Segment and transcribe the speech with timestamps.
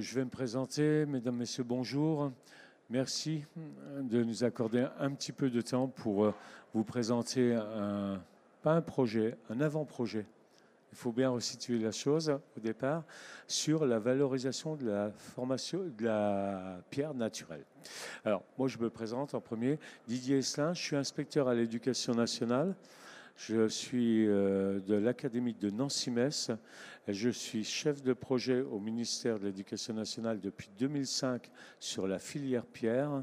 [0.00, 2.30] Je vais me présenter, mesdames, messieurs, bonjour.
[2.90, 3.44] Merci
[3.98, 6.34] de nous accorder un petit peu de temps pour euh,
[6.74, 8.20] vous présenter un,
[8.62, 10.26] pas un projet, un avant-projet.
[10.92, 13.04] Il faut bien resituer la chose au départ
[13.46, 17.64] sur la valorisation de la formation de la pierre naturelle.
[18.24, 19.78] Alors, moi, je me présente en premier,
[20.08, 22.74] Didier Esselin, je suis inspecteur à l'éducation nationale.
[23.36, 26.52] Je suis euh, de l'Académie de Nancy-Metz.
[27.06, 32.64] Je suis chef de projet au ministère de l'Éducation nationale depuis 2005 sur la filière
[32.64, 33.22] pierre,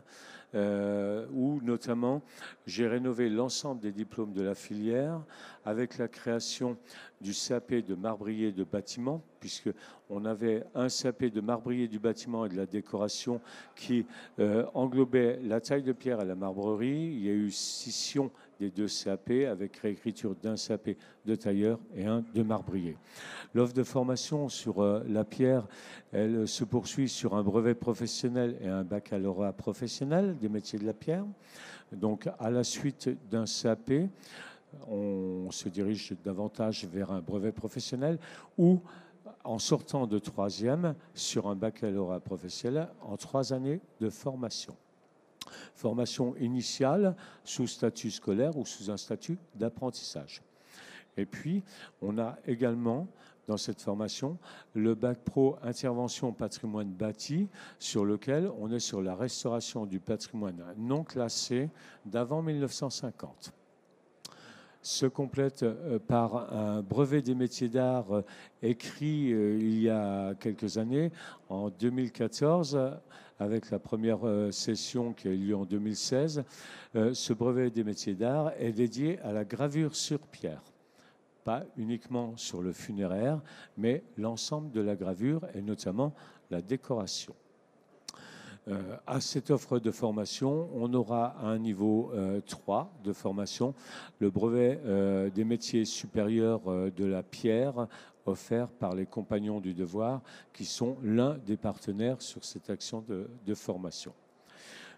[0.53, 2.21] euh, où notamment
[2.67, 5.19] j'ai rénové l'ensemble des diplômes de la filière
[5.65, 6.77] avec la création
[7.19, 9.69] du CAP de marbrier de bâtiment, puisque
[10.09, 13.41] on avait un CAP de marbrier du bâtiment et de la décoration
[13.75, 14.05] qui
[14.39, 17.13] euh, englobait la taille de pierre à la marbrerie.
[17.15, 18.29] Il y a eu scission
[18.63, 20.91] des deux CAP avec réécriture d'un CAP
[21.25, 22.95] de tailleur et un de marbrier.
[23.53, 25.67] L'offre de formation sur euh, la pierre,
[26.13, 30.93] elle se poursuit sur un brevet professionnel et un baccalauréat professionnel des métiers de la
[30.93, 31.25] pierre.
[31.91, 33.91] Donc à la suite d'un CAP,
[34.87, 38.17] on se dirige davantage vers un brevet professionnel
[38.57, 38.79] ou
[39.43, 44.73] en sortant de troisième sur un baccalauréat professionnel en trois années de formation.
[45.75, 50.41] Formation initiale sous statut scolaire ou sous un statut d'apprentissage.
[51.17, 51.63] Et puis,
[52.01, 53.07] on a également
[53.47, 54.37] dans cette formation
[54.73, 60.63] le bac pro intervention patrimoine bâti sur lequel on est sur la restauration du patrimoine
[60.77, 61.69] non classé
[62.05, 63.53] d'avant 1950
[64.83, 68.21] se complète euh, par un brevet des métiers d'art euh,
[68.61, 71.11] écrit euh, il y a quelques années,
[71.49, 72.77] en 2014,
[73.39, 74.19] avec la première
[74.51, 76.43] session qui a eu lieu en 2016.
[76.93, 80.61] Ce brevet des métiers d'art est dédié à la gravure sur pierre
[81.43, 83.41] pas uniquement sur le funéraire,
[83.77, 86.13] mais l'ensemble de la gravure et notamment
[86.49, 87.35] la décoration.
[88.69, 92.13] Euh, à cette offre de formation, on aura un niveau
[92.47, 93.73] 3 euh, de formation,
[94.19, 96.61] le brevet euh, des métiers supérieurs
[96.95, 97.87] de la pierre
[98.25, 100.21] offert par les compagnons du devoir,
[100.53, 104.13] qui sont l'un des partenaires sur cette action de, formation.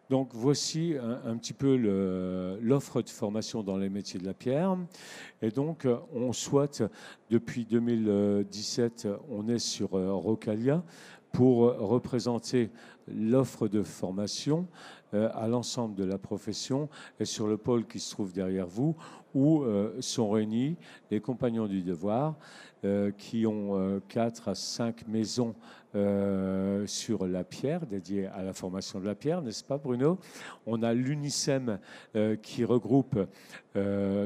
[0.10, 1.76] Donc voici un, petit peu
[2.62, 4.78] l'offre de formation dans les métiers de la pierre.
[5.42, 6.84] Et donc on souhaite,
[7.30, 10.84] depuis 2017, on est sur Rocalia
[11.36, 12.70] pour représenter
[13.10, 14.68] l'offre de formation
[15.14, 16.88] euh, à l'ensemble de la profession
[17.20, 18.96] et sur le pôle qui se trouve derrière vous,
[19.34, 20.78] où euh, sont réunis
[21.12, 22.36] les compagnons du devoir
[22.86, 25.56] euh, qui ont quatre à cinq maisons
[26.88, 30.20] sur la pierre, dédiées à la formation de la pierre, n'est-ce pas Bruno?
[30.66, 31.80] On a l'UNICEM
[32.42, 33.18] qui regroupe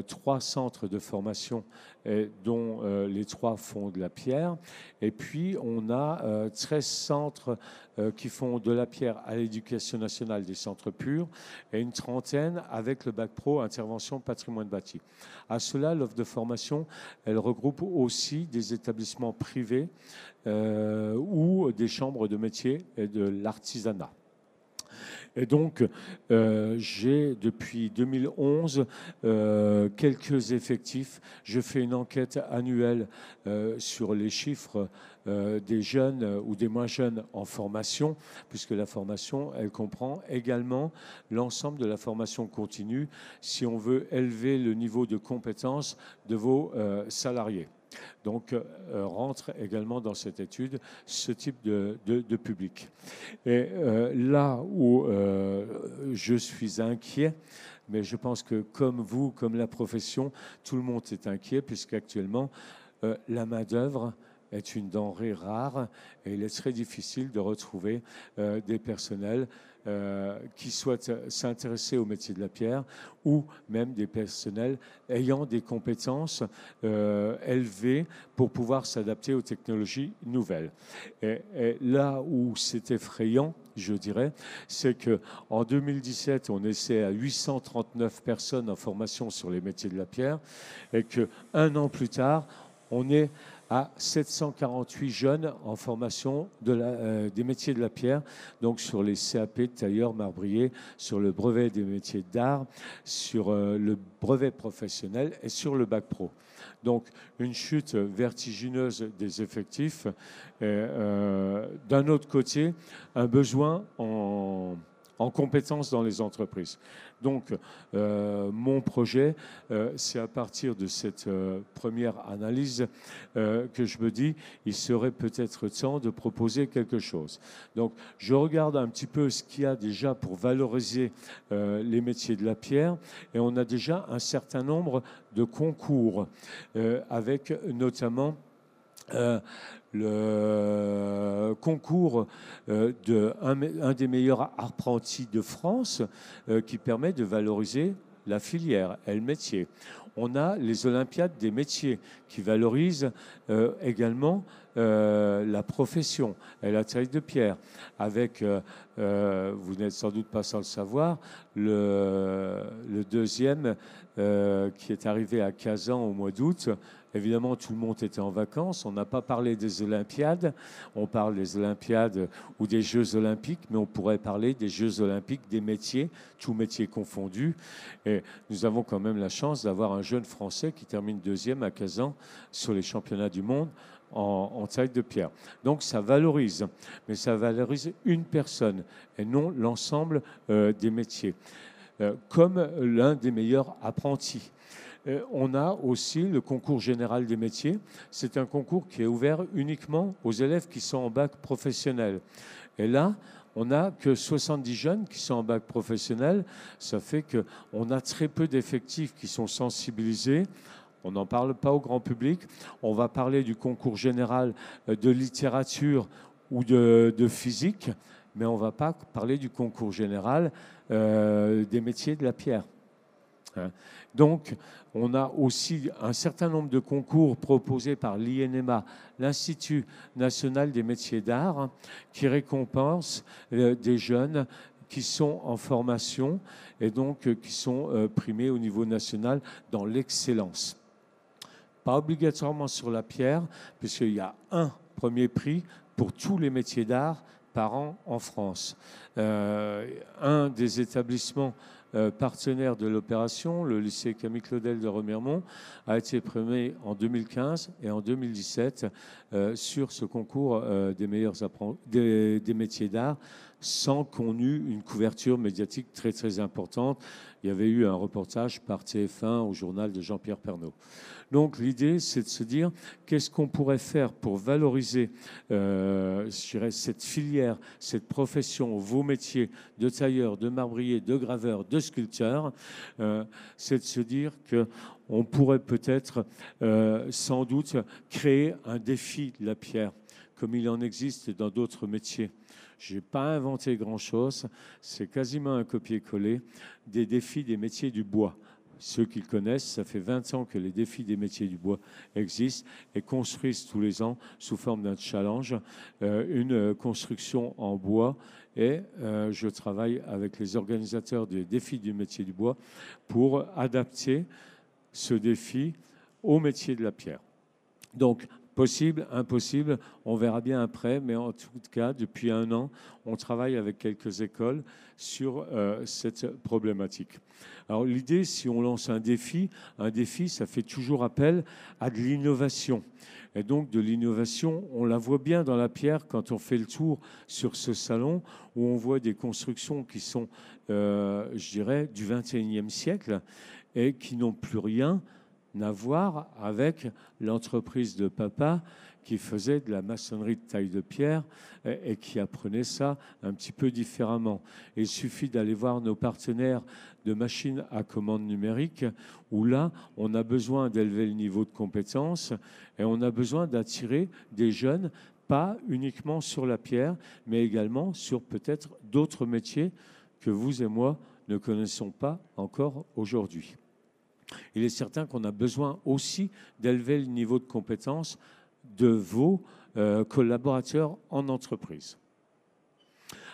[0.07, 1.63] trois centres de formation
[2.43, 4.57] dont les trois font de la pierre.
[5.01, 7.57] Et puis on a 13 centres
[7.99, 11.27] euh, qui font de la pierre à l'éducation nationale des centres purs
[11.73, 15.01] et une trentaine avec le bac pro intervention patrimoine bâti.
[15.49, 16.85] À cela, l'offre de formation,
[17.25, 19.89] elle regroupe aussi des établissements privés
[20.47, 24.11] euh, ou des chambres de métiers et de l'artisanat.
[25.35, 25.87] Et donc,
[26.31, 28.85] euh, j'ai depuis 2011
[29.23, 31.21] euh, quelques effectifs.
[31.43, 33.07] Je fais une enquête annuelle
[33.47, 34.89] euh, sur les chiffres
[35.67, 38.15] des jeunes ou des moins jeunes en formation,
[38.47, 40.91] puisque la formation, elle comprend également
[41.29, 43.07] l'ensemble de la formation continue
[43.39, 45.97] si on veut élever le niveau de compétence
[46.27, 46.71] de vos
[47.09, 47.67] salariés.
[48.23, 48.63] Donc, euh,
[49.05, 52.89] rentre également dans cette étude ce type de, public.
[53.45, 55.65] Et euh, là où euh,
[56.11, 57.33] je suis inquiet,
[57.87, 60.31] mais je pense que comme vous, comme la profession,
[60.63, 62.49] tout le monde est inquiet, puisqu'actuellement,
[63.29, 64.13] la main-d'œuvre
[64.51, 65.87] est une denrée rare
[66.25, 68.01] et il est très difficile de retrouver
[68.37, 69.47] des personnels
[69.87, 72.83] euh, qui souhaitent s'intéresser au métier de la pierre
[73.23, 74.77] ou même des personnels
[75.07, 76.43] ayant des compétences
[76.83, 78.05] euh, élevées
[78.35, 80.69] pour pouvoir s'adapter aux technologies nouvelles.
[81.23, 81.41] Et,
[81.79, 84.33] là où c'est effrayant, je dirais,
[84.67, 89.97] c'est que en 2017, on essaie à 839 personnes en formation sur les métiers de
[89.97, 90.39] la pierre
[90.91, 92.45] et que un an plus tard,
[92.91, 93.31] on est
[93.69, 98.21] à 748 jeunes en formation euh, des métiers de la pierre,
[98.61, 102.65] donc sur les CAP de tailleur, marbrier, sur le brevet des métiers d'art,
[103.03, 106.31] sur euh, le brevet professionnel et sur le bac pro.
[106.83, 107.07] Donc
[107.37, 110.07] une chute vertigineuse des effectifs.
[110.61, 112.73] Euh, d'un autre côté,
[113.15, 114.75] un besoin en
[115.19, 116.79] en compétences dans les entreprises.
[117.21, 117.53] Donc,
[117.93, 119.35] euh, mon projet,
[119.69, 122.87] euh, c'est à partir de cette euh, première analyse
[123.35, 124.35] que je me dis,
[124.65, 127.39] il serait peut-être temps de proposer quelque chose.
[127.75, 131.11] Donc, je regarde un petit peu ce qu'il y a déjà pour valoriser
[131.51, 132.97] les métiers de la pierre,
[133.33, 135.03] et on a déjà un certain nombre
[135.35, 136.27] de concours,
[137.09, 138.35] avec notamment
[139.93, 142.27] le concours
[142.69, 146.01] euh, d'un un des meilleurs apprentis de France
[146.49, 147.95] euh, qui permet de valoriser
[148.27, 149.67] la filière et le métier.
[150.15, 153.11] On a les Olympiades des métiers qui valorisent
[153.49, 154.43] euh, également
[154.75, 157.57] la profession et la taille de pierre.
[157.97, 161.17] Avec, vous n'êtes sans doute pas sans le savoir,
[161.53, 163.75] le, le deuxième
[164.15, 166.69] qui est arrivé à Kazan au mois d'août,
[167.15, 168.85] Évidemment, tout le monde était en vacances.
[168.85, 170.53] On n'a pas parlé des Olympiades.
[170.95, 172.29] On parle des Olympiades
[172.59, 176.87] ou des Jeux Olympiques, mais on pourrait parler des Jeux Olympiques des métiers, tous métiers
[176.87, 177.55] confondus.
[178.05, 181.71] Et nous avons quand même la chance d'avoir un jeune Français qui termine deuxième à
[181.71, 182.15] 15 ans
[182.51, 183.69] sur les championnats du monde
[184.11, 185.29] en, taille de pierre.
[185.63, 186.65] Donc ça valorise,
[187.07, 188.83] mais ça valorise une personne
[189.17, 191.35] et non l'ensemble euh, des métiers,
[192.01, 194.51] euh, comme l'un des meilleurs apprentis.
[195.07, 197.79] Euh, on a aussi le concours général des métiers.
[198.11, 202.19] C'est un concours qui est ouvert uniquement aux élèves qui sont en bac professionnel.
[202.77, 203.15] Et là,
[203.55, 206.45] on n'a que 70 jeunes qui sont en bac professionnel.
[206.77, 210.43] Ça fait qu'on a très peu d'effectifs qui sont sensibilisés.
[211.03, 212.41] On n'en parle pas au grand public.
[212.83, 214.53] On va parler du concours général
[214.87, 216.07] euh, de littérature
[216.51, 217.91] ou de, physique,
[218.35, 220.51] mais on ne va pas parler du concours général
[220.89, 222.63] euh, des métiers de la pierre.
[223.65, 223.71] Hein.
[224.15, 224.55] Donc,
[224.93, 228.83] on a aussi un certain nombre de concours proposés par l'INMA,
[229.19, 229.85] l'Institut
[230.15, 231.69] national des métiers d'art,
[232.11, 233.23] qui récompense
[233.53, 234.45] euh, des jeunes
[234.87, 236.39] qui sont en formation
[236.81, 239.41] et donc euh, qui sont euh, primés au niveau national
[239.71, 240.75] dans l'excellence.
[241.83, 243.43] Pas obligatoirement sur la pierre,
[243.79, 245.63] puisqu'il y a un premier prix
[245.95, 247.23] pour tous les métiers d'art
[247.53, 248.75] par an en France.
[249.17, 251.53] un des établissements
[251.95, 255.41] euh, partenaire de l'opération, le lycée Camille Claudel de Remiremont,
[255.87, 258.85] a été primé en 2015 et en 2017
[259.33, 261.33] euh, sur ce concours euh, des meilleurs
[261.87, 263.17] des, des métiers d'art
[263.61, 267.01] sans qu'on eût une couverture médiatique très très importante.
[267.43, 270.73] Il y avait eu un reportage par TF1 au journal de Jean-Pierre Pernaud.
[271.31, 272.71] Donc l'idée, c'est de se dire
[273.05, 275.11] qu'est-ce qu'on pourrait faire pour valoriser
[275.51, 282.51] euh, cette filière, cette profession, vos métiers de tailleur, de marbrier, de graveur, de sculpteur.
[282.99, 283.23] Euh,
[283.57, 284.67] c'est de se dire que
[285.07, 286.25] on pourrait peut-être
[286.61, 287.75] euh, sans doute
[288.09, 289.91] créer un défi de la pierre,
[290.35, 292.31] comme il en existe dans d'autres métiers.
[292.79, 294.47] Je n'ai pas inventé grand-chose,
[294.79, 296.41] c'est quasiment un copier-coller
[296.87, 298.35] des défis des métiers du bois.
[298.79, 301.79] Ceux qui le connaissent, ça fait 20 ans que les défis des métiers du bois
[302.15, 305.55] existent et construisent tous les ans, sous forme d'un challenge,
[306.01, 308.15] euh, une construction en bois.
[308.55, 312.55] Et euh, je travaille avec les organisateurs des défis du métier du bois
[313.09, 314.25] pour adapter
[314.93, 315.73] ce défi
[316.23, 317.19] au métier de la pierre.
[317.93, 318.27] Donc,
[318.59, 322.69] Possible, impossible, on verra bien après, mais en tout cas, depuis un an,
[323.05, 324.65] on travaille avec quelques écoles
[324.97, 327.19] sur euh, cette problématique.
[327.69, 331.45] Alors l'idée, si on lance un défi, un défi, ça fait toujours appel
[331.79, 332.83] à de l'innovation.
[333.33, 336.65] Et donc de l'innovation, on la voit bien dans la pierre quand on fait le
[336.65, 338.21] tour sur ce salon,
[338.57, 340.27] où on voit des constructions qui sont,
[340.69, 343.21] euh, je dirais, du 21e siècle
[343.73, 345.01] et qui n'ont plus rien
[345.61, 346.87] à voir avec
[347.19, 348.61] l'entreprise de papa
[349.03, 351.23] qui faisait de la maçonnerie de taille de pierre
[351.65, 354.41] et, qui apprenait ça un petit peu différemment.
[354.75, 356.61] il suffit d'aller voir nos partenaires
[357.05, 358.85] de machines à commande numérique
[359.31, 362.33] où là, on a besoin d'élever le niveau de compétence
[362.77, 364.91] et on a besoin d'attirer des jeunes
[365.27, 366.95] pas uniquement sur la pierre,
[367.27, 369.71] mais également sur peut-être d'autres métiers
[370.19, 373.55] que vous et moi ne connaissons pas encore aujourd'hui.
[374.55, 378.17] Il est certain qu'on a besoin aussi d'élever le niveau de compétence
[378.77, 379.41] de vos
[379.77, 381.97] euh, collaborateurs en entreprise.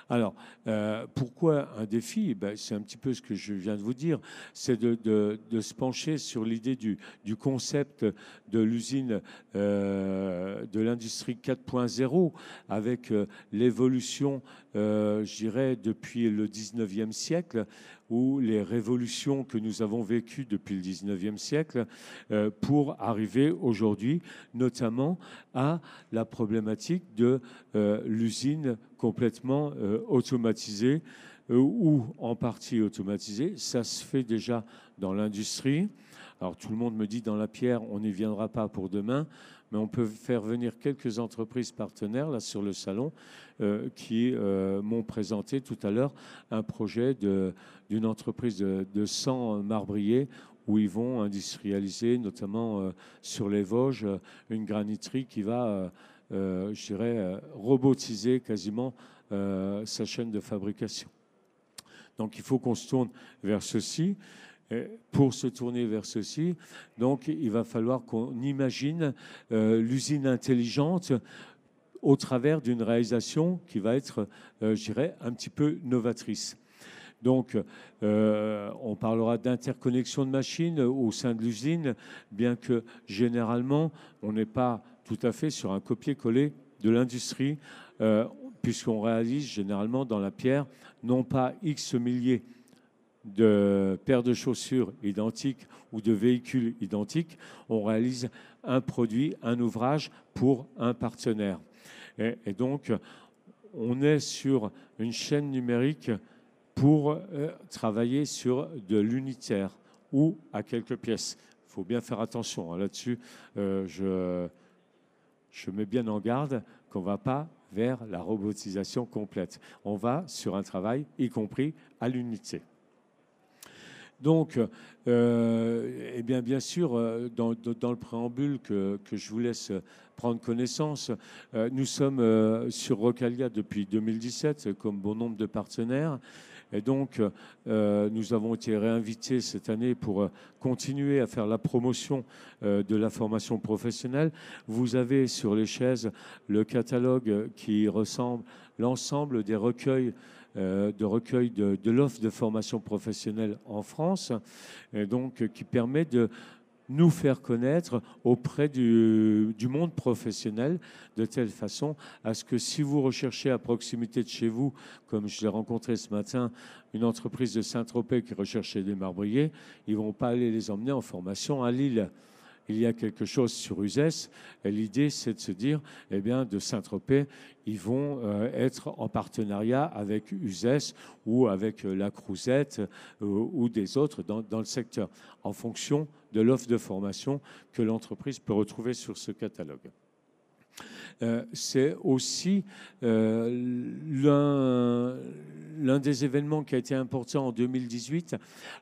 [0.08, 0.36] Alors,
[0.68, 2.36] euh, pourquoi un défi?
[2.36, 4.20] Ben, C'est un petit peu ce que je viens de vous dire,
[4.54, 6.98] c'est de, se pencher sur l'idée du,
[7.36, 8.06] concept
[8.52, 9.22] de l'usine
[9.56, 12.34] euh, de l'industrie 4.0
[12.70, 13.12] avec
[13.52, 14.44] l'évolution,
[14.76, 17.66] je dirais, depuis le 19e siècle
[18.10, 21.86] ou les révolutions que nous avons vécues depuis le 19e siècle
[22.32, 24.22] euh, pour arriver aujourd'hui
[24.54, 25.18] notamment
[25.54, 27.42] à la problématique de
[27.76, 31.02] euh, l'usine complètement euh, automatisée
[31.48, 33.54] ou en partie automatisée.
[33.56, 34.66] Ça se fait déjà
[34.98, 35.90] dans l'industrie.
[36.42, 39.28] Alors tout le monde me dit dans la pierre, on n'y viendra pas pour demain,
[39.72, 43.12] mais on peut faire venir quelques entreprises partenaires là sur le salon
[43.62, 46.14] euh, qui euh, m'ont présenté tout à l'heure
[46.52, 50.28] un projet d'une entreprise de, de 100 marbriers
[50.68, 52.92] où ils vont industrialiser, notamment euh,
[53.22, 54.08] sur les Vosges,
[54.50, 55.92] une graniterie qui va,
[56.32, 58.96] je dirais, robotiser quasiment
[59.30, 61.08] sa chaîne de fabrication.
[62.18, 63.10] Donc il faut qu'on se tourne
[63.44, 64.16] vers ceci
[65.12, 66.56] pour se tourner vers ceci,
[66.98, 69.14] donc il va falloir qu'on imagine
[69.52, 71.14] euh, l'usine intelligente
[72.02, 74.28] au travers d'une réalisation qui va être,
[74.64, 76.58] euh, je dirais, un petit peu novatrice.
[77.22, 77.58] Donc,
[78.04, 81.96] euh, on parlera d'interconnexion de machines au sein de l'usine,
[82.32, 83.92] bien que généralement,
[84.22, 87.58] on n'est pas tout à fait sur un copier-coller de l'industrie,
[88.62, 90.68] puisqu'on réalise généralement dans la pierre
[91.02, 92.44] non pas X milliers
[93.26, 97.38] de paires de chaussures identiques ou de véhicules identiques,
[97.70, 98.30] on réalise
[98.64, 101.60] un produit, un ouvrage pour un partenaire.
[102.18, 102.92] Et, donc,
[103.74, 106.12] on est sur une chaîne numérique
[106.74, 109.78] pour euh, travailler sur de l'unitaire
[110.12, 111.38] ou à quelques pièces.
[111.68, 113.20] Il faut bien faire attention hein, là-dessus.
[113.58, 114.48] Euh, je,
[115.52, 119.60] je mets bien en garde qu'on ne va pas vers la robotisation complète.
[119.84, 122.62] On va sur un travail, y compris à l'unité.
[124.26, 124.60] Donc,
[125.08, 129.72] euh, eh bien, sûr, euh, dans, le préambule que, je vous laisse
[130.16, 131.12] prendre connaissance,
[131.54, 136.18] euh, nous sommes sur Rocalia depuis 2017, comme bon nombre de partenaires.
[136.72, 137.22] Et donc,
[137.66, 140.30] nous avons été réinvités cette année pour
[140.60, 142.26] continuer à faire la promotion
[142.62, 144.32] de la formation professionnelle.
[144.68, 146.12] Vous avez sur les chaises
[146.48, 148.44] le catalogue qui ressemble
[148.78, 150.14] l'ensemble des recueils
[150.58, 154.32] euh, de recueil de, l'offre de formation professionnelle en France,
[154.94, 156.30] et donc qui permet de
[156.90, 160.80] nous faire connaître auprès du, monde professionnel
[161.18, 164.74] de telle façon à ce que si vous recherchez à proximité de chez vous,
[165.08, 166.52] comme je l'ai rencontré ce matin,
[166.94, 169.52] une entreprise de Saint-Tropez qui recherchait des marbriers,
[169.88, 172.10] ils ne vont pas aller les emmener en formation à Lille
[172.68, 174.30] il y a quelque chose sur Uzès.
[174.64, 175.82] L'idée, c'est de se dire,
[176.12, 177.26] eh bien, de Saint-Tropez,
[177.66, 180.94] ils vont euh, être en partenariat avec Uzès
[181.26, 182.80] ou avec euh, la Crouzette
[183.22, 185.10] euh, ou des autres dans, le secteur,
[185.44, 187.42] en fonction de l'offre de formation
[187.72, 189.92] que l'entreprise peut retrouver sur ce catalogue.
[191.54, 192.64] C'est aussi
[193.02, 193.56] l'un
[195.80, 198.36] l'un des événements qui a été important en 2018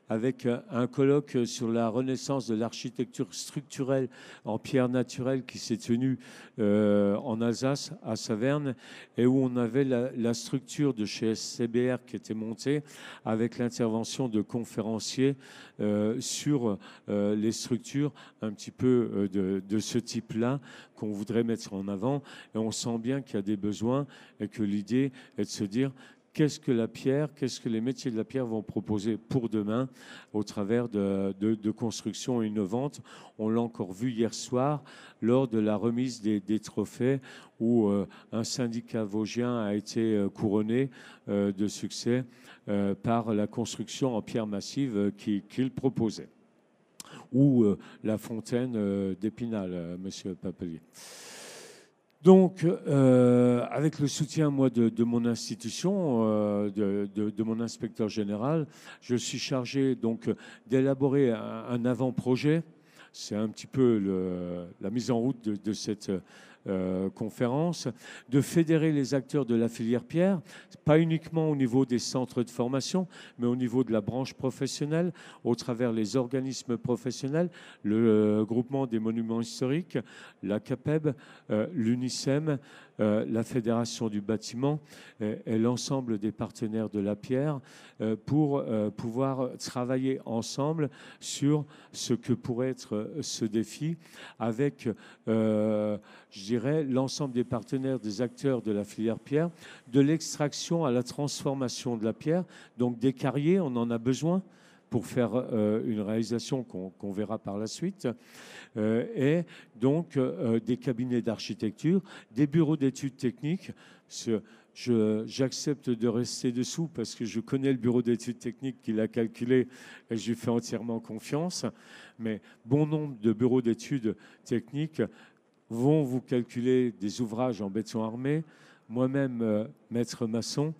[0.08, 4.08] avec euh, un colloque sur la renaissance de l'architecture structurelle
[4.44, 6.18] en pierre naturelle qui s'est tenu
[6.58, 8.74] euh, en Alsace, à Saverne,
[9.16, 12.82] et où on avait la, structure de chez SCBR qui était montée
[13.24, 15.36] avec l'intervention de conférenciers
[15.80, 20.60] euh, sur les structures un petit peu de, de ce type-là
[20.96, 22.22] qu'on voudrait mettre en avant.
[22.54, 24.06] Et on sent bien qu'il y a des besoins
[24.40, 25.92] et que l'idée est de se dire
[26.34, 29.88] qu'est-ce que la pierre, qu'est-ce que les métiers de la pierre vont proposer pour demain
[30.32, 33.00] au travers de, constructions innovantes.
[33.38, 34.82] On l'a encore vu hier soir
[35.22, 37.20] lors de la remise des, trophées
[37.60, 40.90] où euh, un syndicat vosgien a été euh, couronné
[41.28, 42.24] euh, de succès
[43.02, 46.30] par la construction en pierre massive qu'il proposait.
[47.30, 47.66] Ou
[48.02, 50.80] la fontaine d'Épinal, monsieur Papelier.
[52.24, 58.66] Donc, euh, avec le soutien, moi, de, mon institution, euh, de, mon inspecteur général,
[59.02, 60.30] je suis chargé donc
[60.66, 62.62] d'élaborer un, avant-projet.
[63.12, 66.10] C'est un petit peu la mise en route de, cette
[66.66, 67.88] euh, conférence,
[68.28, 70.40] de fédérer les acteurs de la filière pierre,
[70.84, 73.06] pas uniquement au niveau des centres de formation,
[73.38, 75.12] mais au niveau de la branche professionnelle,
[75.44, 77.50] au travers les organismes professionnels,
[77.82, 79.98] le euh, groupement des monuments historiques,
[80.42, 81.14] la CAPEB,
[81.50, 82.58] euh, l'UNICEM,
[83.00, 84.78] euh, la Fédération du bâtiment
[85.20, 87.58] et, l'ensemble des partenaires de la pierre
[88.00, 93.96] euh, pour euh, pouvoir travailler ensemble sur ce que pourrait être ce défi
[94.38, 94.88] avec,
[95.26, 95.98] je
[96.32, 99.50] dirais, l'ensemble des partenaires, des acteurs de la filière pierre,
[99.88, 102.44] de l'extraction à la transformation de la pierre,
[102.78, 104.42] donc des carriers, on en a besoin
[104.94, 105.34] pour faire
[105.84, 108.06] une réalisation qu'on verra par la suite.
[108.76, 109.42] et
[109.74, 110.16] donc
[110.64, 113.72] des cabinets d'architecture, des bureaux d'études techniques.
[114.72, 119.66] J'accepte de rester dessous parce que je connais le bureau d'études techniques qui l'a calculé
[120.10, 121.66] et je lui fais entièrement confiance.
[122.20, 125.02] Mais bon nombre de bureaux d'études techniques
[125.70, 128.44] vont vous calculer des ouvrages en béton armé.
[128.88, 130.72] Moi-même, euh, maître maçon,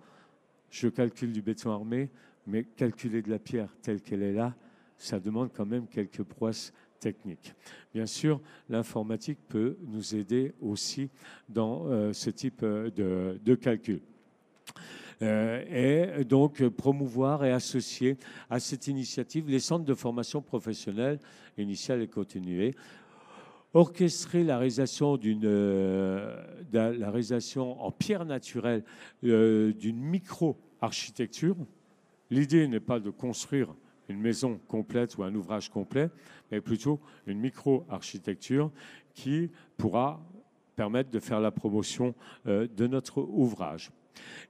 [0.69, 2.09] je calcule du béton armé,
[2.47, 4.55] mais calculer de la pierre telle qu'elle est là,
[4.97, 7.53] ça demande quand même quelques prouesses techniques.
[7.93, 11.09] Bien sûr, l'informatique peut nous aider aussi
[11.49, 14.01] dans euh, ce type euh, de, calcul.
[15.21, 18.17] et donc promouvoir et associer
[18.49, 21.19] à cette initiative les centres de formation professionnelle
[21.57, 22.75] initiale et continuée
[23.75, 28.83] orchestrer la réalisation euh, la réalisation en pierre naturelle
[29.25, 31.57] euh, d'une micro-architecture.
[32.29, 33.73] L'idée n'est pas de construire
[34.09, 36.09] une maison complète ou un ouvrage complet,
[36.51, 38.71] mais plutôt une micro-architecture
[39.13, 40.21] qui pourra
[40.75, 42.13] permettre de faire la promotion
[42.47, 43.91] euh, de notre ouvrage.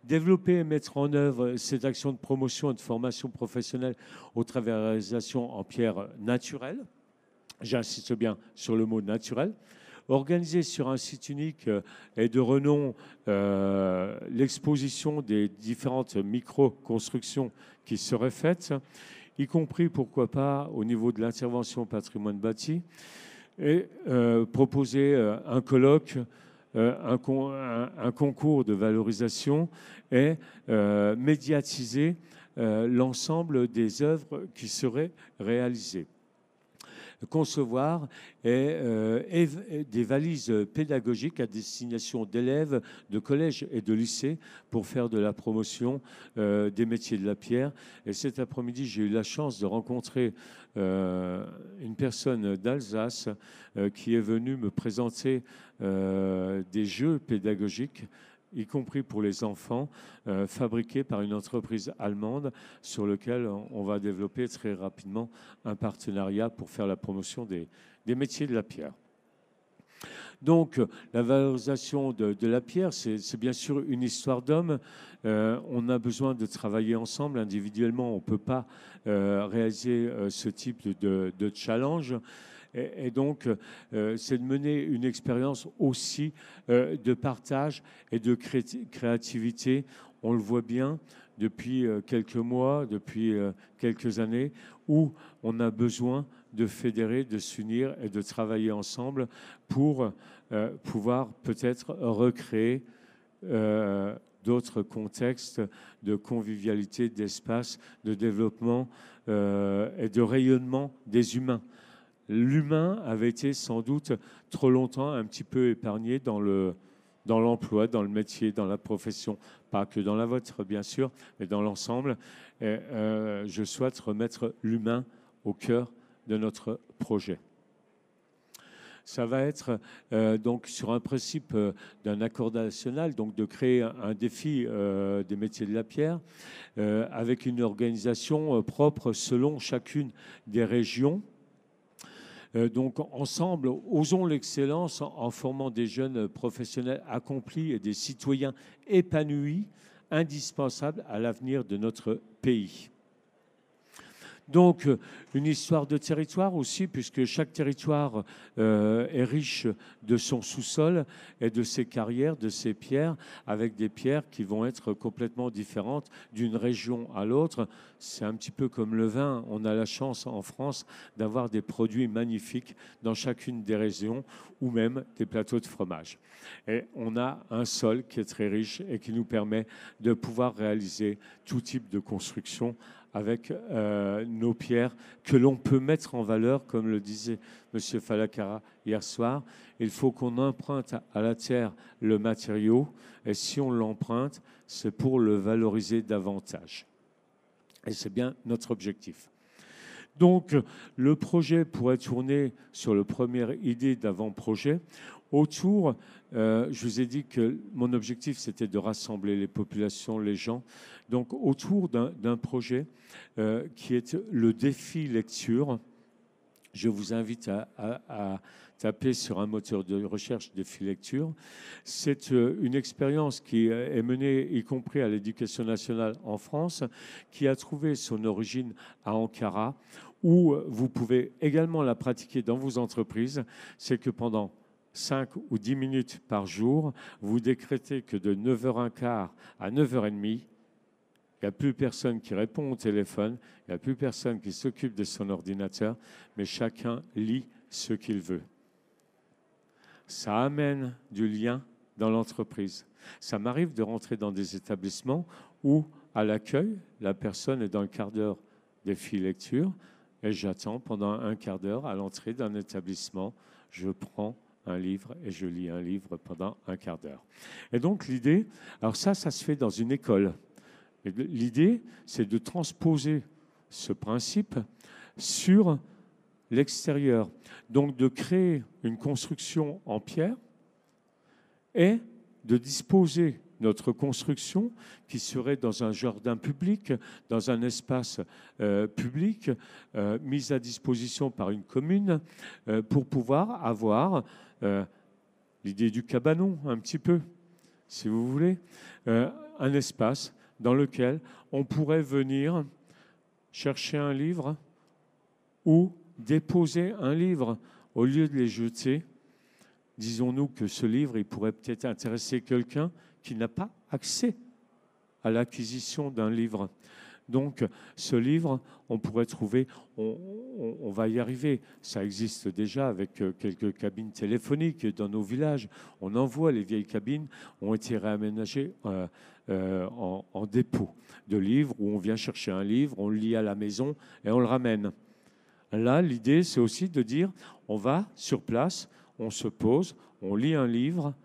[0.03, 3.95] Développer et mettre en œuvre cette action de promotion et de formation professionnelle
[4.35, 6.85] au travers de la réalisation en pierre naturelle,
[7.61, 9.53] j'insiste bien sur le mot naturel,
[10.09, 11.81] organiser sur un site unique euh,
[12.17, 12.93] et de renom
[13.27, 17.51] euh, l'exposition des différentes micro-constructions
[17.85, 18.73] qui seraient faites,
[19.37, 22.81] y compris, pourquoi pas, au niveau de l'intervention patrimoine bâti,
[23.59, 26.17] et euh, proposer un colloque,
[26.75, 27.17] un,
[28.13, 29.69] concours de valorisation
[30.11, 30.35] et
[30.67, 32.17] médiatiser
[32.57, 36.07] l'ensemble des œuvres qui seraient réalisées
[37.25, 38.07] concevoir
[38.45, 39.21] euh,
[39.91, 44.37] des valises pédagogiques à destination d'élèves de collège et de lycée
[44.71, 46.01] pour faire de la promotion
[46.37, 47.71] euh, des métiers de la pierre.
[48.05, 50.33] Et cet après-midi, j'ai eu la chance de rencontrer
[50.77, 51.45] euh,
[51.81, 53.29] une personne d'Alsace
[53.93, 55.43] qui est venue me présenter
[55.81, 58.05] des jeux pédagogiques
[58.55, 59.89] y compris pour les enfants,
[60.27, 65.29] euh, fabriqués par une entreprise allemande sur lequel on va développer très rapidement
[65.65, 67.67] un partenariat pour faire la promotion des,
[68.15, 68.93] métiers de la pierre.
[70.41, 70.79] Donc,
[71.13, 74.79] la valorisation de, la pierre, c'est bien sûr une histoire d'homme.
[75.25, 77.39] Euh, on a besoin de travailler ensemble.
[77.39, 78.67] Individuellement, on ne peut pas
[79.07, 82.15] euh, réaliser ce type de challenge.
[82.75, 83.47] Et, donc,
[83.93, 86.33] euh, c'est de mener une expérience aussi
[86.69, 89.85] euh, de partage et de créativité.
[90.23, 90.99] On le voit bien
[91.37, 93.33] depuis euh, quelques mois, depuis
[93.77, 94.51] quelques années,
[94.87, 99.27] où on a besoin de fédérer, de s'unir et de travailler ensemble
[99.67, 100.11] pour
[100.83, 102.83] pouvoir peut-être recréer
[104.43, 105.61] d'autres contextes
[106.03, 108.87] de convivialité, d'espace, de développement
[109.27, 111.61] et de rayonnement des humains
[112.29, 114.13] l'humain avait été sans doute
[114.49, 116.75] trop longtemps un petit peu épargné dans le
[117.25, 119.37] dans l'emploi, dans le métier, dans la profession,
[119.71, 122.17] pas que dans la vôtre bien sûr, mais dans l'ensemble.
[122.61, 125.05] Euh, je souhaite remettre l'humain
[125.43, 125.91] au cœur
[126.27, 127.39] de notre projet.
[129.07, 129.79] Ça va être
[130.13, 135.35] euh, donc sur un principe euh, d'un accord national, donc de créer un, défi des
[135.35, 136.19] métiers de la pierre,
[136.77, 140.11] avec une organisation propre selon chacune
[140.47, 141.21] des régions
[142.55, 148.53] donc ensemble, osons l'excellence en formant des jeunes professionnels accomplis et des citoyens
[148.87, 149.67] épanouis,
[150.09, 152.89] indispensables à l'avenir de notre pays.
[154.47, 154.99] Donc, euh,
[155.33, 158.23] une histoire de territoire aussi, puisque chaque territoire
[158.59, 159.65] euh, est riche
[160.03, 161.05] de son sous-sol
[161.41, 163.15] et de ses carrières, de ses pierres,
[163.47, 167.67] avec des pierres qui vont être complètement différentes d'une région à l'autre.
[167.97, 169.43] C'est un petit peu comme le vin.
[169.49, 170.85] On a la chance en France
[171.17, 174.23] d'avoir des produits magnifiques dans chacune des régions
[174.61, 176.19] ou même des plateaux de fromage.
[176.67, 179.65] Et on a un sol qui est très riche et qui nous permet
[179.99, 182.75] de pouvoir réaliser tout type de construction
[183.15, 187.39] avec euh, nos pierres que l'on peut mettre en valeur, comme le disait
[187.73, 187.79] M.
[187.79, 189.41] Falakara hier soir.
[189.79, 192.89] Il faut qu'on emprunte à la terre le matériau,
[193.25, 196.85] et si on l'emprunte, c'est pour le valoriser davantage.
[197.87, 199.29] Et c'est bien notre objectif.
[200.17, 200.55] Donc,
[200.95, 204.79] le projet pourrait tourner sur le premier idée d'avant-projet
[205.31, 205.95] autour,
[206.33, 210.63] euh, je vous ai dit que mon objectif, c'était de rassembler les populations, les gens,
[211.09, 212.87] donc autour d'un projet
[213.37, 215.79] euh, qui est le défi lecture.
[216.73, 218.41] je vous invite à,
[218.77, 221.33] taper sur un moteur de recherche de lecture.
[221.85, 226.83] C'est euh, une expérience qui est menée, y compris à l'éducation nationale en France,
[227.31, 228.73] qui a trouvé son origine
[229.05, 229.75] à Ankara,
[230.25, 233.45] où vous pouvez également la pratiquer dans vos entreprises.
[233.77, 234.51] C'est que pendant
[234.91, 240.41] 5 ou 10 minutes par jour, vous décrétez que de 9h15 à 9h30, il
[241.43, 244.95] n'y a plus personne qui répond au téléphone, il n'y a plus personne qui s'occupe
[244.95, 245.95] de son ordinateur,
[246.37, 248.41] mais chacun lit ce qu'il veut.
[250.07, 251.63] Ça amène du lien
[251.97, 252.87] dans l'entreprise.
[253.19, 255.27] Ça m'arrive de rentrer dans des établissements
[255.63, 255.85] où,
[256.15, 258.39] à l'accueil, la personne est dans le quart d'heure
[258.85, 259.71] des filles lecture
[260.25, 263.33] et j'attends pendant un quart d'heure à l'entrée d'un établissement.
[263.69, 264.35] Je prends
[264.65, 267.23] un livre et je lis un livre pendant un quart d'heure.
[267.71, 268.47] Et donc l'idée,
[268.81, 270.33] alors ça, ça se fait dans une école.
[271.05, 273.21] L'idée, c'est de transposer
[273.69, 274.55] ce principe
[275.15, 275.77] sur
[276.49, 277.29] l'extérieur.
[277.69, 280.35] Donc de créer une construction en pierre
[281.75, 281.99] et
[282.43, 284.71] de disposer notre construction
[285.07, 286.93] qui serait dans un jardin public,
[287.29, 288.19] dans un espace
[288.61, 289.51] euh, public,
[289.95, 292.19] euh, mis à disposition par une commune,
[292.67, 294.23] euh, pour pouvoir avoir
[295.63, 297.19] l'idée du cabanon, un petit peu,
[297.87, 298.57] si vous voulez,
[299.05, 301.19] un espace dans lequel
[301.51, 302.65] on pourrait venir
[303.51, 304.55] chercher un livre
[305.65, 307.59] ou déposer un livre
[307.93, 309.03] au lieu de les jeter.
[309.97, 312.91] Disons-nous que ce livre, il pourrait peut-être intéresser quelqu'un
[313.25, 314.37] qui n'a pas accès
[315.23, 316.69] à l'acquisition d'un livre.
[317.27, 321.59] Donc, ce livre, on pourrait trouver, on, va y arriver.
[321.81, 325.67] Ça existe déjà avec euh, quelques cabines téléphoniques dans nos villages.
[326.01, 327.25] On envoie les vieilles cabines,
[327.61, 329.07] ont été réaménagées euh,
[329.49, 330.91] euh, en, dépôt
[331.27, 334.29] de livres où on vient chercher un livre, on le lit à la maison et
[334.29, 334.91] on le ramène.
[335.71, 337.31] Là, l'idée, c'est aussi de dire
[337.67, 341.15] on va sur place, on se pose, on lit un livre,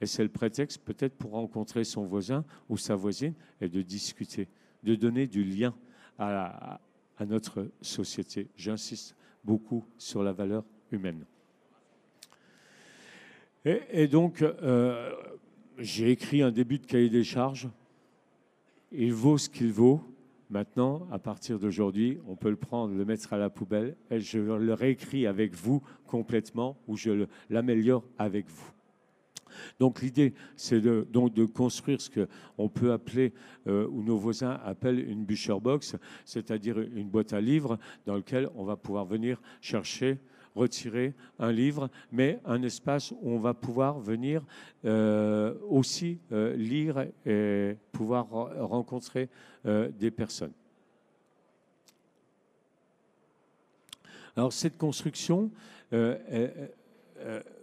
[0.00, 4.48] et c'est le prétexte peut-être pour rencontrer son voisin ou sa voisine et de discuter,
[4.82, 5.74] de donner du lien
[6.18, 6.80] à,
[7.26, 8.48] notre société.
[8.56, 11.26] J'insiste beaucoup sur la valeur humaine.
[13.66, 15.12] Et, donc, euh,
[15.76, 17.68] j'ai écrit un début de cahier des charges.
[18.90, 20.02] Il vaut ce qu'il vaut.
[20.48, 24.72] Maintenant, à partir d'aujourd'hui, on peut le prendre, le mettre à la poubelle, je le
[24.72, 28.72] réécris avec vous complètement, ou je l'améliore avec vous.
[29.78, 33.32] Donc l'idée, c'est de, donc de construire ce qu'on peut appeler,
[33.66, 38.48] euh, ou nos voisins appellent une butcher box, c'est-à-dire une boîte à livres dans laquelle
[38.54, 40.18] on va pouvoir venir chercher
[40.56, 44.42] retirer un livre, mais un espace où on va pouvoir venir
[44.84, 49.28] euh, aussi euh, lire et pouvoir rencontrer
[49.64, 50.52] des personnes.
[54.36, 55.50] Alors cette construction,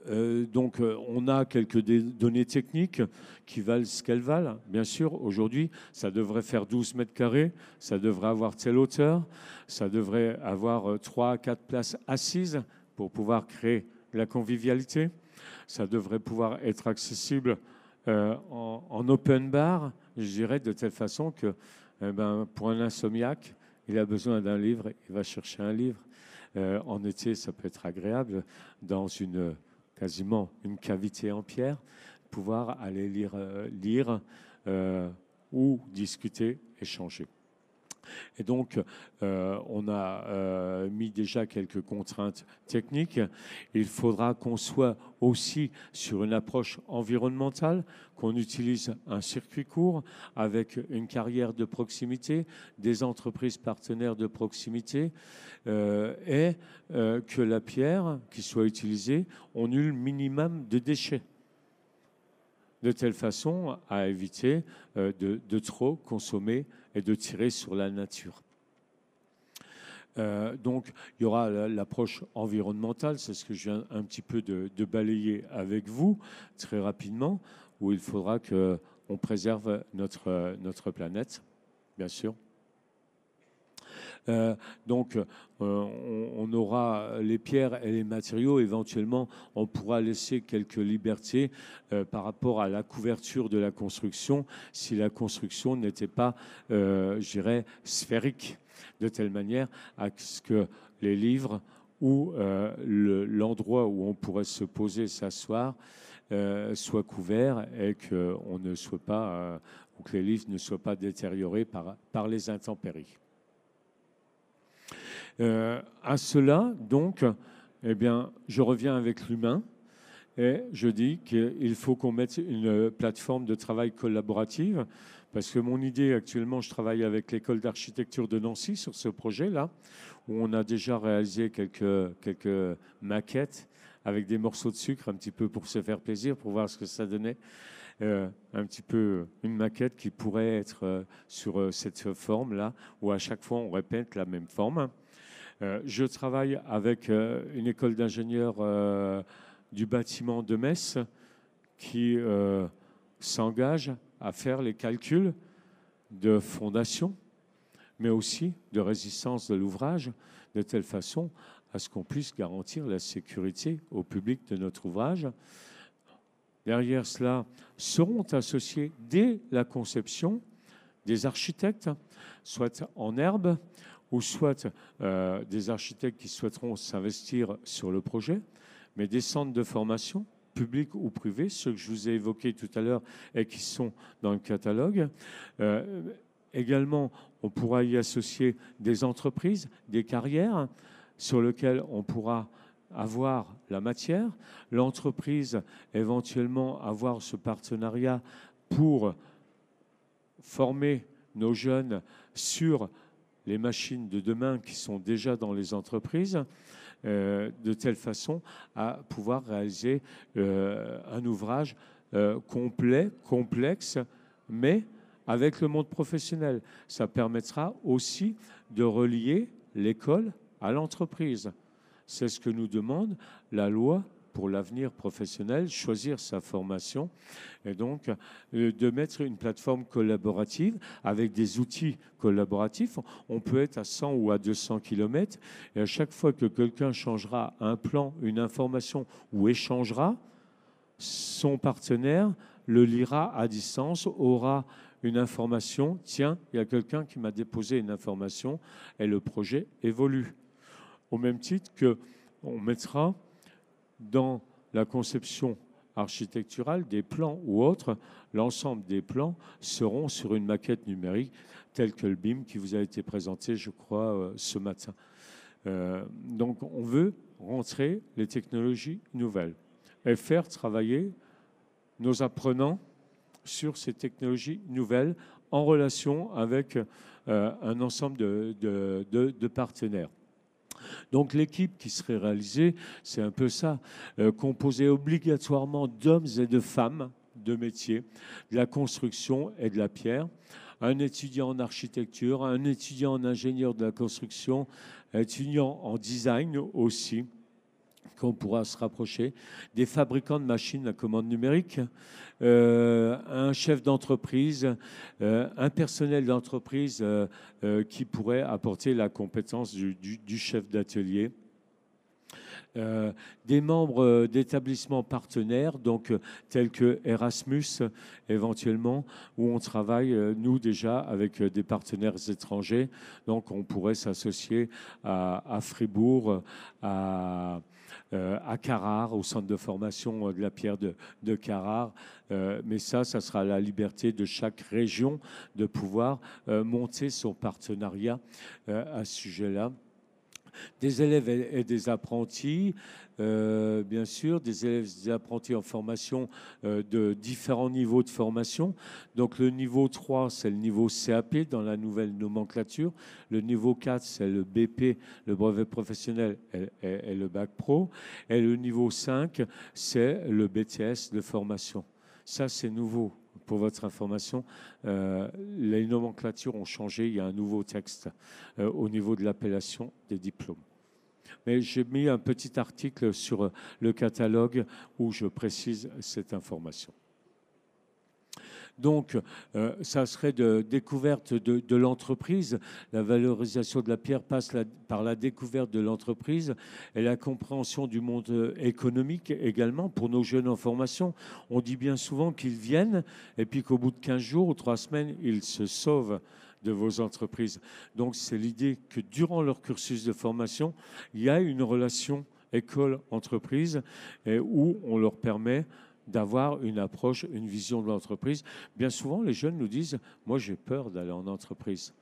[0.07, 3.01] donc, euh, on a quelques données techniques
[3.45, 4.59] qui valent ce qu'elles valent.
[4.67, 9.25] Bien sûr, aujourd'hui, ça devrait faire 12 mètres carrés, ça devrait avoir telle hauteur,
[9.67, 12.61] ça devrait avoir 3 à 4 places assises
[12.95, 15.09] pour pouvoir créer la convivialité.
[15.67, 17.57] Ça devrait pouvoir être accessible
[18.07, 21.53] en, open bar, je dirais, de telle façon que
[22.01, 23.53] eh ben, pour un insomniaque,
[23.87, 25.99] il a besoin d'un livre, il va chercher un livre.
[26.55, 28.43] Euh, en été, ça peut être agréable
[28.81, 29.55] dans une
[29.97, 31.77] quasiment une cavité en pierre,
[32.29, 34.21] pouvoir aller lire, euh, lire
[34.67, 35.09] euh,
[35.51, 37.25] ou discuter, échanger.
[38.37, 38.79] Et donc,
[39.23, 43.19] euh, on a euh, mis déjà quelques contraintes techniques.
[43.73, 47.83] Il faudra qu'on soit aussi sur une approche environnementale,
[48.15, 50.03] qu'on utilise un circuit court
[50.35, 52.45] avec une carrière de proximité,
[52.77, 55.11] des entreprises partenaires de proximité,
[55.67, 56.55] euh, et
[56.89, 61.21] que la pierre qui soit utilisée, on eut minimum de déchets
[62.87, 64.63] de telle façon à éviter
[64.95, 68.41] de, trop consommer et de tirer sur la nature.
[70.17, 74.41] Euh, donc, il y aura l'approche environnementale, c'est ce que je viens un petit peu
[74.41, 76.17] de, balayer avec vous
[76.57, 77.41] très rapidement,
[77.81, 81.43] où il faudra qu'on préserve notre, notre planète,
[81.97, 82.33] bien sûr.
[84.29, 85.25] Euh, donc, euh,
[85.59, 88.59] on, aura les pierres et les matériaux.
[88.59, 91.51] Éventuellement, on pourra laisser quelques libertés
[91.93, 96.35] euh, par rapport à la couverture de la construction si la construction n'était pas,
[96.69, 98.57] je dirais, sphérique,
[99.01, 100.67] de telle manière à ce que
[101.01, 101.61] les livres
[102.01, 102.33] ou
[102.85, 105.75] l'endroit où on pourrait se poser, s'asseoir,
[106.73, 109.59] soient couverts et ne soit pas,
[110.05, 113.17] que les livres ne soient pas détériorés par les intempéries.
[115.39, 117.23] Euh, à cela, donc,
[117.83, 119.61] eh bien, je reviens avec l'humain
[120.37, 124.85] et je dis qu'il faut qu'on mette une plateforme de travail collaborative.
[125.33, 129.69] Parce que mon idée actuellement, je travaille avec l'école d'architecture de Nancy sur ce projet-là,
[130.27, 133.67] où on a déjà réalisé quelques, quelques maquettes
[134.05, 136.77] avec des morceaux de sucre, un petit peu pour se faire plaisir, pour voir ce
[136.77, 137.37] que ça donnait.
[138.01, 143.17] Euh, un petit peu une maquette qui pourrait être euh, sur cette forme-là, où à
[143.17, 144.89] chaque fois on répète la même forme.
[145.61, 149.23] Je travaille avec une école d'ingénieurs
[149.71, 150.97] du bâtiment de Metz
[151.77, 152.17] qui
[153.19, 155.33] s'engage à faire les calculs
[156.11, 157.15] de fondation,
[157.99, 160.11] mais aussi de résistance de l'ouvrage,
[160.55, 161.29] de telle façon
[161.73, 165.27] à ce qu'on puisse garantir la sécurité au public de notre ouvrage.
[166.65, 167.45] Derrière cela
[167.77, 170.41] seront associés dès la conception
[171.05, 171.89] des architectes,
[172.43, 173.57] soit en herbe
[174.11, 174.67] ou soit
[175.01, 178.41] euh, des architectes qui souhaiteront s'investir sur le projet,
[178.95, 182.69] mais des centres de formation publics ou privés, ceux que je vous ai évoqués tout
[182.75, 183.01] à l'heure
[183.35, 185.07] et qui sont dans le catalogue.
[185.59, 186.01] Euh,
[186.53, 187.11] également,
[187.43, 190.67] on pourra y associer des entreprises, des carrières
[191.17, 192.49] sur lesquelles on pourra
[192.93, 194.29] avoir la matière,
[194.71, 195.61] l'entreprise
[195.93, 198.21] éventuellement avoir ce partenariat
[198.69, 199.13] pour
[200.41, 202.01] former nos jeunes
[202.33, 202.89] sur
[203.47, 206.43] les machines de demain qui sont déjà dans les entreprises,
[207.05, 208.41] euh, de telle façon
[208.75, 210.01] à pouvoir réaliser
[210.35, 211.75] euh, un ouvrage
[212.13, 213.97] euh, complet, complexe,
[214.49, 214.83] mais
[215.25, 216.61] avec le monde professionnel.
[216.87, 218.35] Ça permettra aussi
[218.71, 221.51] de relier l'école à l'entreprise.
[222.05, 223.15] C'est ce que nous demande
[223.51, 224.03] la loi
[224.37, 227.09] pour l'avenir professionnel, choisir sa formation
[227.65, 228.07] et donc
[228.53, 232.99] euh, de mettre une plateforme collaborative avec des outils collaboratifs.
[233.29, 235.39] On peut être à 100 ou à 200 km
[235.75, 240.15] et à chaque fois que quelqu'un changera un plan, une information ou échangera,
[240.99, 242.31] son partenaire
[242.67, 244.65] le lira à distance, aura
[245.01, 248.59] une information, tiens, il y a quelqu'un qui m'a déposé une information
[248.99, 250.35] et le projet évolue
[251.09, 251.97] au même titre que
[252.43, 253.15] on mettra
[253.99, 254.41] dans
[254.73, 255.57] la conception
[255.95, 257.97] architecturale des plans ou autres,
[258.33, 261.33] l'ensemble des plans seront sur une maquette numérique
[261.73, 264.93] telle que le BIM qui vous a été présenté, je crois, euh, ce matin.
[265.65, 269.55] Euh, donc on veut rentrer les technologies nouvelles
[270.05, 271.11] et faire travailler
[271.99, 272.79] nos apprenants
[273.43, 275.15] sur ces technologies nouvelles
[275.51, 276.77] en relation avec
[277.27, 278.55] euh, un ensemble de,
[279.11, 280.09] de partenaires.
[281.11, 283.79] Donc l'équipe qui serait réalisée, c'est un peu ça,
[284.19, 288.03] euh, composée obligatoirement d'hommes et de femmes de métier,
[288.51, 290.27] de la construction et de la pierre,
[290.81, 294.67] un étudiant en architecture, un étudiant en ingénieur de la construction,
[295.13, 297.25] un étudiant en design aussi,
[298.15, 299.33] qu'on pourra se rapprocher,
[299.75, 301.79] des fabricants de machines à commande numérique,
[302.41, 304.75] euh, un chef d'entreprise,
[305.21, 307.27] euh, un personnel d'entreprise euh,
[307.83, 311.31] qui pourrait apporter la compétence du, chef d'atelier.
[313.45, 316.13] Des membres d'établissements partenaires, donc
[316.49, 317.81] tels que Erasmus
[318.29, 319.05] éventuellement,
[319.37, 322.89] où on travaille, nous déjà, avec des partenaires étrangers.
[323.25, 324.69] Donc on pourrait s'associer
[325.03, 326.43] à, Fribourg,
[326.81, 327.61] à,
[328.13, 331.93] euh, Carrare, au centre de formation de la pierre de, de Carrare.
[332.31, 335.19] Euh, mais ça, ça sera la liberté de chaque région
[335.55, 338.19] de pouvoir euh, monter son partenariat
[338.67, 339.71] à ce sujet-là
[340.81, 342.75] des élèves et des apprentis,
[343.19, 346.29] euh, bien sûr, des élèves et des apprentis en formation
[346.63, 348.75] euh, de différents niveaux de formation.
[349.15, 352.93] Donc le niveau 3, c'est le niveau CAP dans la nouvelle nomenclature.
[353.29, 356.37] Le niveau 4, c'est le BP, le brevet professionnel
[356.81, 357.89] et, le bac pro.
[358.29, 359.41] Et le niveau 5,
[359.73, 361.83] c'est le BTS de formation.
[362.23, 363.13] Ça, c'est nouveau
[363.47, 364.43] pour votre information,
[364.85, 367.07] euh, les nomenclatures ont changé.
[367.07, 368.09] Il y a un nouveau texte
[368.59, 370.61] euh, au niveau de l'appellation des diplômes.
[371.47, 374.65] Mais j'ai mis un petit article sur le catalogue
[374.99, 376.93] où je précise cette information.
[378.77, 379.17] Donc,
[379.55, 382.59] euh, ça serait de découverte de, l'entreprise.
[382.93, 384.51] La valorisation de la pierre passe
[384.87, 386.55] par la découverte de l'entreprise
[386.95, 391.13] et la compréhension du monde économique également pour nos jeunes en formation.
[391.49, 393.03] On dit bien souvent qu'ils viennent
[393.37, 396.19] et puis qu'au bout de 15 jours ou 3 semaines, ils se sauvent
[396.63, 397.59] de vos entreprises.
[397.95, 400.73] Donc, c'est l'idée que durant leur cursus de formation,
[401.13, 403.81] il y a une relation école-entreprise
[404.25, 405.65] où on leur permet
[406.07, 408.43] d'avoir une approche, une vision de l'entreprise.
[408.75, 411.93] Bien souvent, les jeunes nous disent, moi j'ai peur d'aller en entreprise.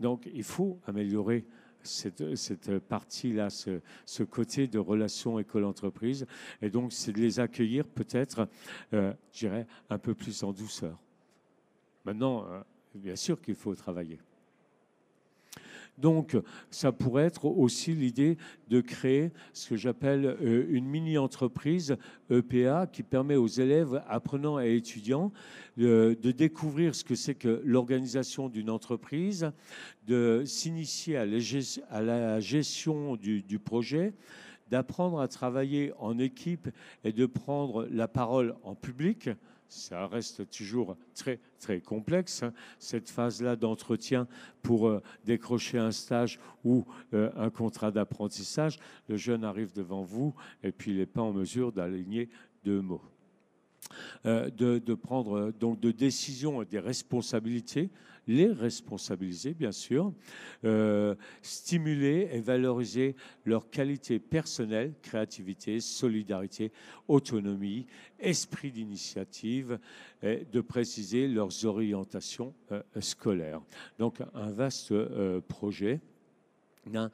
[0.00, 1.44] Donc il faut améliorer
[1.82, 6.26] cette, partie-là, ce, côté de relation école-entreprise.
[6.60, 8.48] Et donc, c'est de les accueillir peut-être,
[8.92, 10.98] euh, je dirais, un peu plus en douceur.
[12.04, 12.60] Maintenant, euh,
[12.94, 14.18] bien sûr qu'il faut travailler.
[15.98, 16.36] Donc,
[16.70, 21.96] ça pourrait être aussi l'idée de créer ce que j'appelle euh, une mini-entreprise
[22.30, 25.32] EPA qui permet aux élèves, apprenants et étudiants
[25.76, 29.52] de, découvrir ce que c'est que l'organisation d'une entreprise,
[30.06, 31.26] de s'initier à,
[32.00, 34.14] la gestion du, du projet,
[34.70, 36.68] d'apprendre à travailler en équipe
[37.04, 39.28] et de prendre la parole en public
[39.72, 44.28] ça reste toujours très, très complexe, hein, cette phase-là d'entretien
[44.62, 48.78] pour euh, décrocher un stage ou euh, un contrat d'apprentissage.
[49.08, 52.28] Le jeune arrive devant vous et puis il n'est pas en mesure d'aligner
[52.64, 53.02] deux mots.
[54.26, 57.90] Euh, de, de, prendre donc de décisions et des responsabilités
[58.26, 60.12] les responsabiliser, bien sûr,
[60.64, 66.72] euh, stimuler et valoriser leurs qualités personnelles, créativité, solidarité,
[67.08, 67.86] autonomie,
[68.18, 69.78] esprit d'initiative,
[70.22, 73.60] et de préciser leurs orientations euh, scolaires.
[73.98, 76.00] Donc un vaste euh, projet.
[76.94, 77.10] Hein,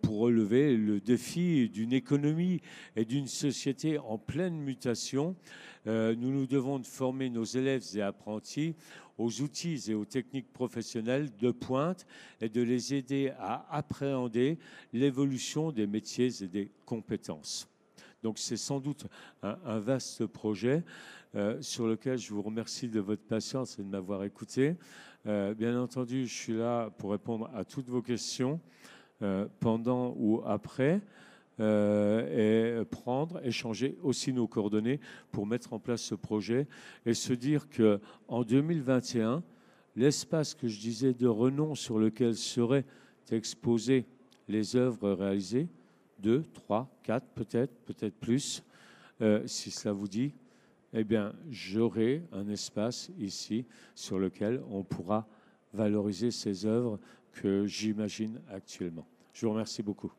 [0.00, 2.62] pour relever le défi d'une économie
[2.96, 5.36] et d'une société en pleine mutation.
[5.84, 8.74] nous nous devons de former nos élèves et apprentis
[9.18, 12.06] aux outils et aux techniques professionnelles de pointe
[12.40, 14.58] et de les aider à appréhender
[14.92, 17.68] l'évolution des métiers et des compétences.
[18.24, 19.06] Donc c'est sans doute
[19.42, 20.82] un, vaste projet
[21.34, 24.76] euh, sur lequel je vous remercie de votre patience et de m'avoir écouté.
[25.26, 28.60] Euh, bien entendu, je suis là pour répondre à toutes vos questions
[29.20, 31.02] euh, pendant ou après.
[31.60, 34.98] Et prendre, échanger aussi nos coordonnées
[35.30, 36.66] pour mettre en place ce projet
[37.06, 39.44] et se dire que en 2021,
[39.94, 42.84] l'espace que je disais de renom sur lequel seraient
[43.30, 44.04] exposées
[44.48, 45.68] les œuvres réalisées,
[46.24, 48.64] deux, trois, quatre peut-être, peut-être plus,
[49.20, 50.32] euh, si cela vous dit,
[50.94, 55.28] eh bien, j'aurai un espace ici sur lequel on pourra
[55.74, 56.98] valoriser ces œuvres
[57.32, 59.06] que j'imagine actuellement.
[59.34, 60.12] Je vous remercie beaucoup.